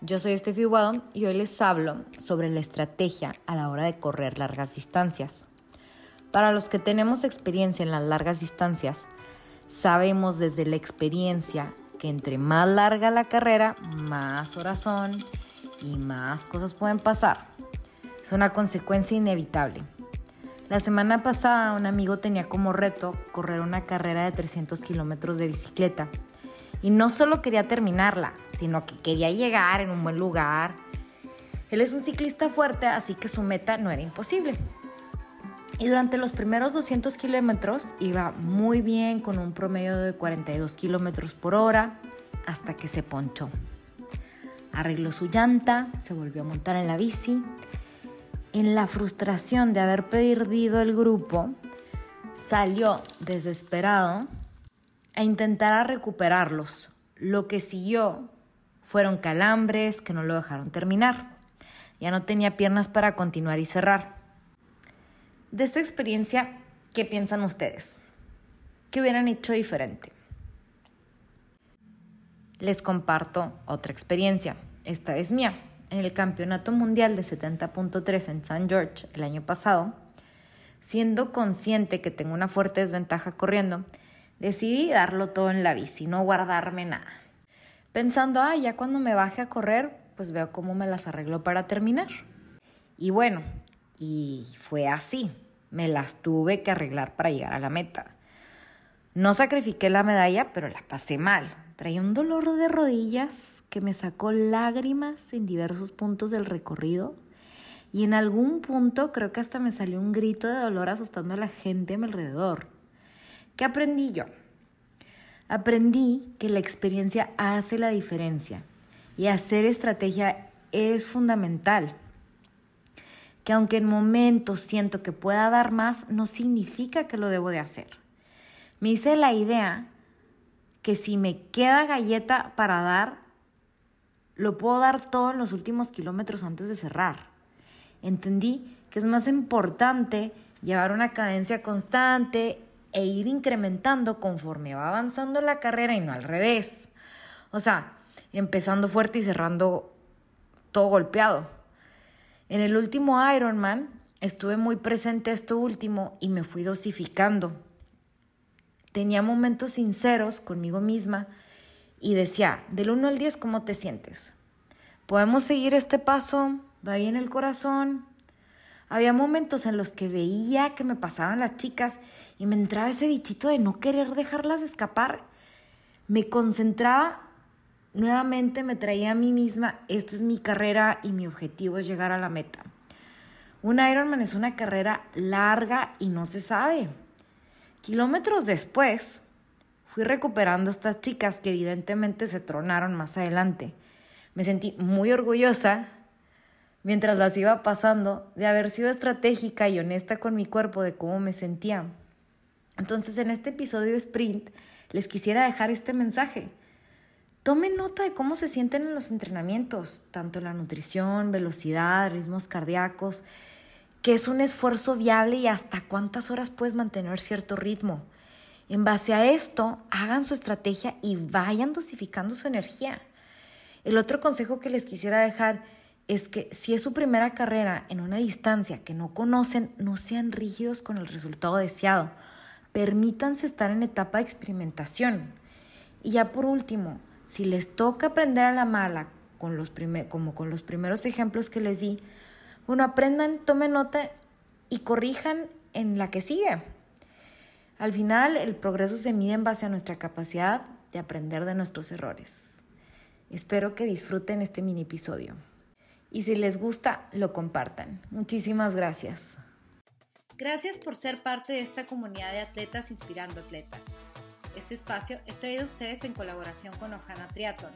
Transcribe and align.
Yo 0.00 0.20
soy 0.20 0.38
Steffi 0.38 0.64
Wadon 0.64 1.02
y 1.12 1.24
hoy 1.24 1.34
les 1.34 1.60
hablo 1.60 2.04
sobre 2.24 2.48
la 2.50 2.60
estrategia 2.60 3.32
a 3.46 3.56
la 3.56 3.68
hora 3.68 3.82
de 3.82 3.98
correr 3.98 4.38
largas 4.38 4.76
distancias. 4.76 5.44
Para 6.30 6.52
los 6.52 6.68
que 6.68 6.78
tenemos 6.78 7.24
experiencia 7.24 7.82
en 7.82 7.90
las 7.90 8.04
largas 8.04 8.38
distancias, 8.38 8.98
sabemos 9.68 10.38
desde 10.38 10.66
la 10.66 10.76
experiencia 10.76 11.74
que 11.98 12.08
entre 12.08 12.38
más 12.38 12.68
larga 12.68 13.10
la 13.10 13.24
carrera, 13.24 13.74
más 14.08 14.56
horas 14.56 14.84
y 15.82 15.96
más 15.96 16.46
cosas 16.46 16.74
pueden 16.74 17.00
pasar. 17.00 17.48
Es 18.22 18.30
una 18.30 18.50
consecuencia 18.50 19.16
inevitable. 19.16 19.82
La 20.68 20.78
semana 20.78 21.24
pasada 21.24 21.72
un 21.72 21.86
amigo 21.86 22.20
tenía 22.20 22.48
como 22.48 22.72
reto 22.72 23.14
correr 23.32 23.60
una 23.60 23.84
carrera 23.84 24.26
de 24.26 24.30
300 24.30 24.80
kilómetros 24.80 25.38
de 25.38 25.48
bicicleta 25.48 26.08
y 26.82 26.90
no 26.90 27.10
solo 27.10 27.42
quería 27.42 27.66
terminarla, 27.66 28.34
sino 28.48 28.86
que 28.86 28.96
quería 28.98 29.30
llegar 29.30 29.80
en 29.80 29.90
un 29.90 30.02
buen 30.02 30.18
lugar. 30.18 30.74
Él 31.70 31.80
es 31.80 31.92
un 31.92 32.02
ciclista 32.02 32.48
fuerte, 32.48 32.86
así 32.86 33.14
que 33.14 33.28
su 33.28 33.42
meta 33.42 33.76
no 33.78 33.90
era 33.90 34.02
imposible. 34.02 34.54
Y 35.80 35.86
durante 35.86 36.18
los 36.18 36.32
primeros 36.32 36.72
200 36.72 37.16
kilómetros 37.16 37.84
iba 38.00 38.32
muy 38.32 38.82
bien 38.82 39.20
con 39.20 39.38
un 39.38 39.52
promedio 39.52 39.96
de 39.96 40.12
42 40.12 40.72
kilómetros 40.72 41.34
por 41.34 41.54
hora 41.54 42.00
hasta 42.46 42.74
que 42.74 42.88
se 42.88 43.02
ponchó. 43.02 43.48
Arregló 44.72 45.12
su 45.12 45.26
llanta, 45.26 45.88
se 46.02 46.14
volvió 46.14 46.42
a 46.42 46.44
montar 46.44 46.76
en 46.76 46.86
la 46.86 46.96
bici. 46.96 47.42
En 48.52 48.74
la 48.74 48.86
frustración 48.86 49.72
de 49.72 49.80
haber 49.80 50.08
perdido 50.08 50.80
el 50.80 50.96
grupo, 50.96 51.50
salió 52.48 53.02
desesperado 53.20 54.26
a 55.18 55.24
intentar 55.24 55.88
recuperarlos. 55.88 56.90
Lo 57.16 57.48
que 57.48 57.58
siguió 57.58 58.30
fueron 58.84 59.16
calambres 59.18 60.00
que 60.00 60.12
no 60.12 60.22
lo 60.22 60.36
dejaron 60.36 60.70
terminar. 60.70 61.30
Ya 61.98 62.12
no 62.12 62.22
tenía 62.22 62.56
piernas 62.56 62.86
para 62.86 63.16
continuar 63.16 63.58
y 63.58 63.64
cerrar. 63.64 64.14
De 65.50 65.64
esta 65.64 65.80
experiencia, 65.80 66.58
¿qué 66.94 67.04
piensan 67.04 67.42
ustedes? 67.42 67.98
¿Qué 68.92 69.00
hubieran 69.00 69.26
hecho 69.26 69.52
diferente? 69.52 70.12
Les 72.60 72.80
comparto 72.80 73.52
otra 73.66 73.90
experiencia, 73.90 74.54
esta 74.84 75.16
es 75.16 75.32
mía. 75.32 75.58
En 75.90 75.98
el 75.98 76.12
Campeonato 76.12 76.70
Mundial 76.70 77.16
de 77.16 77.22
70.3 77.22 78.28
en 78.28 78.44
San 78.44 78.68
George 78.68 79.08
el 79.14 79.24
año 79.24 79.42
pasado, 79.42 79.94
siendo 80.80 81.32
consciente 81.32 82.00
que 82.00 82.12
tengo 82.12 82.34
una 82.34 82.46
fuerte 82.46 82.82
desventaja 82.82 83.32
corriendo, 83.32 83.84
Decidí 84.38 84.90
darlo 84.90 85.30
todo 85.30 85.50
en 85.50 85.62
la 85.62 85.74
bici, 85.74 86.06
no 86.06 86.22
guardarme 86.22 86.84
nada. 86.84 87.12
Pensando, 87.92 88.40
ah, 88.40 88.54
ya 88.54 88.76
cuando 88.76 89.00
me 89.00 89.14
baje 89.14 89.42
a 89.42 89.48
correr, 89.48 89.96
pues 90.16 90.32
veo 90.32 90.52
cómo 90.52 90.74
me 90.74 90.86
las 90.86 91.08
arreglo 91.08 91.42
para 91.42 91.66
terminar. 91.66 92.08
Y 92.96 93.10
bueno, 93.10 93.42
y 93.98 94.46
fue 94.58 94.86
así. 94.88 95.30
Me 95.70 95.88
las 95.88 96.22
tuve 96.22 96.62
que 96.62 96.70
arreglar 96.70 97.16
para 97.16 97.30
llegar 97.30 97.52
a 97.52 97.58
la 97.58 97.68
meta. 97.68 98.14
No 99.14 99.34
sacrifiqué 99.34 99.90
la 99.90 100.02
medalla, 100.02 100.52
pero 100.52 100.68
la 100.68 100.82
pasé 100.86 101.18
mal. 101.18 101.46
Traía 101.76 102.00
un 102.00 102.14
dolor 102.14 102.56
de 102.56 102.68
rodillas 102.68 103.62
que 103.68 103.80
me 103.80 103.92
sacó 103.92 104.32
lágrimas 104.32 105.32
en 105.32 105.46
diversos 105.46 105.92
puntos 105.92 106.30
del 106.30 106.44
recorrido. 106.44 107.16
Y 107.92 108.04
en 108.04 108.14
algún 108.14 108.60
punto 108.60 109.12
creo 109.12 109.32
que 109.32 109.40
hasta 109.40 109.58
me 109.58 109.72
salió 109.72 110.00
un 110.00 110.12
grito 110.12 110.46
de 110.46 110.58
dolor 110.58 110.88
asustando 110.88 111.34
a 111.34 111.36
la 111.38 111.48
gente 111.48 111.94
a 111.94 111.98
mi 111.98 112.06
alrededor. 112.06 112.77
¿Qué 113.58 113.64
aprendí 113.64 114.12
yo? 114.12 114.26
Aprendí 115.48 116.32
que 116.38 116.48
la 116.48 116.60
experiencia 116.60 117.30
hace 117.38 117.76
la 117.76 117.88
diferencia 117.88 118.62
y 119.16 119.26
hacer 119.26 119.64
estrategia 119.64 120.46
es 120.70 121.06
fundamental. 121.06 121.96
Que 123.42 123.52
aunque 123.52 123.78
en 123.78 123.84
momentos 123.84 124.60
siento 124.60 125.02
que 125.02 125.10
pueda 125.10 125.50
dar 125.50 125.72
más, 125.72 126.08
no 126.08 126.26
significa 126.26 127.08
que 127.08 127.16
lo 127.16 127.26
debo 127.26 127.50
de 127.50 127.58
hacer. 127.58 127.88
Me 128.78 128.90
hice 128.90 129.16
la 129.16 129.32
idea 129.32 129.88
que 130.82 130.94
si 130.94 131.16
me 131.16 131.40
queda 131.48 131.84
galleta 131.84 132.52
para 132.54 132.80
dar, 132.82 133.18
lo 134.36 134.56
puedo 134.56 134.78
dar 134.78 135.04
todo 135.04 135.32
en 135.32 135.38
los 135.38 135.50
últimos 135.50 135.88
kilómetros 135.88 136.44
antes 136.44 136.68
de 136.68 136.76
cerrar. 136.76 137.26
Entendí 138.02 138.76
que 138.90 139.00
es 139.00 139.04
más 139.04 139.26
importante 139.26 140.30
llevar 140.62 140.92
una 140.92 141.10
cadencia 141.10 141.60
constante 141.60 142.62
e 142.92 143.04
ir 143.04 143.26
incrementando 143.26 144.20
conforme 144.20 144.74
va 144.74 144.88
avanzando 144.88 145.40
la 145.40 145.60
carrera 145.60 145.94
y 145.94 146.00
no 146.00 146.12
al 146.12 146.22
revés. 146.22 146.88
O 147.50 147.60
sea, 147.60 147.92
empezando 148.32 148.88
fuerte 148.88 149.18
y 149.18 149.22
cerrando 149.22 149.94
todo 150.72 150.88
golpeado. 150.88 151.48
En 152.48 152.60
el 152.60 152.76
último 152.76 153.22
Ironman 153.32 153.88
estuve 154.20 154.56
muy 154.56 154.76
presente 154.76 155.32
esto 155.32 155.58
último 155.58 156.16
y 156.20 156.28
me 156.28 156.44
fui 156.44 156.62
dosificando. 156.62 157.52
Tenía 158.92 159.22
momentos 159.22 159.72
sinceros 159.72 160.40
conmigo 160.40 160.80
misma 160.80 161.28
y 162.00 162.14
decía, 162.14 162.64
del 162.70 162.90
1 162.90 163.08
al 163.08 163.18
10, 163.18 163.36
¿cómo 163.36 163.62
te 163.62 163.74
sientes? 163.74 164.32
¿Podemos 165.06 165.44
seguir 165.44 165.74
este 165.74 165.98
paso? 165.98 166.58
¿Va 166.86 166.96
bien 166.96 167.16
el 167.16 167.28
corazón? 167.28 168.07
Había 168.88 169.12
momentos 169.12 169.66
en 169.66 169.76
los 169.76 169.90
que 169.90 170.08
veía 170.08 170.74
que 170.74 170.84
me 170.84 170.96
pasaban 170.96 171.40
las 171.40 171.56
chicas 171.56 172.00
y 172.38 172.46
me 172.46 172.54
entraba 172.54 172.88
ese 172.88 173.06
bichito 173.06 173.48
de 173.48 173.58
no 173.58 173.80
querer 173.80 174.14
dejarlas 174.14 174.62
escapar. 174.62 175.20
Me 176.06 176.28
concentraba 176.28 177.20
nuevamente, 177.92 178.62
me 178.62 178.76
traía 178.76 179.10
a 179.10 179.14
mí 179.14 179.32
misma, 179.32 179.80
esta 179.88 180.16
es 180.16 180.22
mi 180.22 180.38
carrera 180.38 181.00
y 181.02 181.12
mi 181.12 181.26
objetivo 181.26 181.78
es 181.78 181.86
llegar 181.86 182.12
a 182.12 182.18
la 182.18 182.28
meta. 182.28 182.60
Un 183.60 183.80
Ironman 183.80 184.22
es 184.22 184.34
una 184.34 184.56
carrera 184.56 185.02
larga 185.14 185.94
y 185.98 186.08
no 186.08 186.24
se 186.24 186.40
sabe. 186.40 186.88
Kilómetros 187.82 188.46
después, 188.46 189.20
fui 189.86 190.04
recuperando 190.04 190.70
a 190.70 190.72
estas 190.72 191.00
chicas 191.00 191.38
que 191.38 191.50
evidentemente 191.50 192.26
se 192.26 192.40
tronaron 192.40 192.94
más 192.94 193.18
adelante. 193.18 193.74
Me 194.34 194.44
sentí 194.44 194.76
muy 194.78 195.10
orgullosa 195.12 195.88
mientras 196.88 197.18
las 197.18 197.36
iba 197.36 197.62
pasando, 197.62 198.32
de 198.34 198.46
haber 198.46 198.70
sido 198.70 198.88
estratégica 198.88 199.68
y 199.68 199.78
honesta 199.78 200.16
con 200.16 200.34
mi 200.34 200.46
cuerpo 200.46 200.82
de 200.82 200.94
cómo 200.94 201.20
me 201.20 201.34
sentía. 201.34 201.84
Entonces, 202.78 203.18
en 203.18 203.30
este 203.30 203.50
episodio 203.50 203.94
sprint, 203.94 204.48
les 204.92 205.06
quisiera 205.06 205.44
dejar 205.44 205.70
este 205.70 205.92
mensaje. 205.92 206.48
Tomen 207.42 207.76
nota 207.76 208.04
de 208.04 208.14
cómo 208.14 208.36
se 208.36 208.48
sienten 208.48 208.86
en 208.86 208.94
los 208.94 209.10
entrenamientos, 209.10 210.02
tanto 210.12 210.40
la 210.40 210.54
nutrición, 210.54 211.30
velocidad, 211.30 212.10
ritmos 212.10 212.48
cardíacos, 212.48 213.22
que 214.00 214.14
es 214.14 214.26
un 214.26 214.40
esfuerzo 214.40 214.96
viable 214.96 215.36
y 215.36 215.46
hasta 215.46 215.82
cuántas 215.82 216.30
horas 216.30 216.48
puedes 216.48 216.72
mantener 216.72 217.20
cierto 217.20 217.54
ritmo. 217.54 218.02
En 218.70 218.84
base 218.84 219.12
a 219.12 219.30
esto, 219.30 219.76
hagan 219.90 220.24
su 220.24 220.32
estrategia 220.32 220.94
y 221.02 221.16
vayan 221.16 221.74
dosificando 221.74 222.34
su 222.34 222.48
energía. 222.48 223.02
El 223.84 223.98
otro 223.98 224.20
consejo 224.20 224.58
que 224.58 224.70
les 224.70 224.86
quisiera 224.86 225.20
dejar 225.20 225.76
es 226.08 226.30
que 226.30 226.48
si 226.52 226.72
es 226.72 226.82
su 226.82 226.94
primera 226.94 227.34
carrera 227.34 227.84
en 227.90 228.00
una 228.00 228.16
distancia 228.16 228.82
que 228.82 228.94
no 228.94 229.12
conocen, 229.12 229.70
no 229.76 229.98
sean 229.98 230.32
rígidos 230.32 230.80
con 230.80 230.96
el 230.96 231.06
resultado 231.06 231.56
deseado. 231.56 232.10
Permítanse 232.72 233.46
estar 233.46 233.70
en 233.70 233.82
etapa 233.82 234.18
de 234.18 234.24
experimentación. 234.24 235.32
Y 236.02 236.12
ya 236.12 236.32
por 236.32 236.46
último, 236.46 236.98
si 237.26 237.44
les 237.44 237.76
toca 237.76 238.08
aprender 238.08 238.44
a 238.44 238.52
la 238.52 238.64
mala, 238.64 239.08
con 239.36 239.56
los 239.56 239.70
como 240.08 240.34
con 240.34 240.50
los 240.50 240.62
primeros 240.62 241.04
ejemplos 241.04 241.50
que 241.50 241.60
les 241.60 241.80
di, 241.80 242.00
bueno, 242.66 242.84
aprendan, 242.84 243.38
tomen 243.44 243.72
nota 243.72 244.10
y 244.70 244.80
corrijan 244.80 245.46
en 245.74 245.98
la 245.98 246.10
que 246.10 246.22
sigue. 246.22 246.62
Al 247.78 247.92
final, 247.92 248.36
el 248.36 248.56
progreso 248.56 248.96
se 248.96 249.12
mide 249.12 249.34
en 249.34 249.44
base 249.44 249.66
a 249.66 249.68
nuestra 249.68 249.96
capacidad 249.96 250.62
de 250.90 250.98
aprender 250.98 251.44
de 251.44 251.54
nuestros 251.54 251.92
errores. 251.92 252.50
Espero 253.30 253.74
que 253.74 253.84
disfruten 253.84 254.42
este 254.42 254.62
mini 254.62 254.82
episodio. 254.82 255.34
Y 256.10 256.22
si 256.22 256.34
les 256.34 256.58
gusta, 256.58 257.08
lo 257.12 257.32
compartan. 257.32 258.00
Muchísimas 258.10 258.74
gracias. 258.74 259.38
Gracias 260.36 260.78
por 260.78 260.94
ser 260.94 261.22
parte 261.22 261.52
de 261.52 261.60
esta 261.60 261.84
comunidad 261.84 262.32
de 262.32 262.40
atletas 262.40 262.90
inspirando 262.90 263.40
atletas. 263.40 263.82
Este 264.56 264.74
espacio 264.74 265.20
es 265.26 265.38
traído 265.38 265.62
a 265.62 265.66
ustedes 265.66 266.04
en 266.04 266.14
colaboración 266.14 266.74
con 266.76 266.94
Ojana 266.94 267.28
Triathlon, 267.28 267.72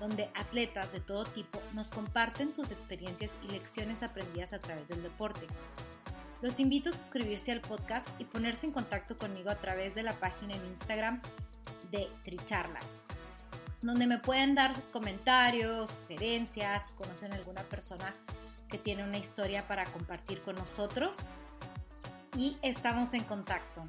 donde 0.00 0.30
atletas 0.34 0.90
de 0.92 1.00
todo 1.00 1.24
tipo 1.24 1.60
nos 1.74 1.88
comparten 1.88 2.54
sus 2.54 2.70
experiencias 2.70 3.30
y 3.42 3.52
lecciones 3.52 4.02
aprendidas 4.02 4.52
a 4.52 4.60
través 4.60 4.88
del 4.88 5.02
deporte. 5.02 5.46
Los 6.42 6.60
invito 6.60 6.90
a 6.90 6.92
suscribirse 6.92 7.52
al 7.52 7.60
podcast 7.60 8.08
y 8.18 8.24
ponerse 8.24 8.66
en 8.66 8.72
contacto 8.72 9.16
conmigo 9.16 9.50
a 9.50 9.60
través 9.60 9.94
de 9.94 10.02
la 10.02 10.12
página 10.14 10.54
en 10.54 10.66
Instagram 10.66 11.20
de 11.90 12.08
Tricharlas, 12.24 12.86
donde 13.86 14.06
me 14.06 14.18
pueden 14.18 14.54
dar 14.54 14.74
sus 14.74 14.86
comentarios, 14.86 15.90
sugerencias, 15.90 16.82
si 16.86 16.92
conocen 16.94 17.32
alguna 17.32 17.62
persona 17.62 18.14
que 18.68 18.78
tiene 18.78 19.04
una 19.04 19.18
historia 19.18 19.66
para 19.68 19.84
compartir 19.84 20.42
con 20.42 20.56
nosotros. 20.56 21.16
Y 22.36 22.58
estamos 22.62 23.14
en 23.14 23.24
contacto. 23.24 23.86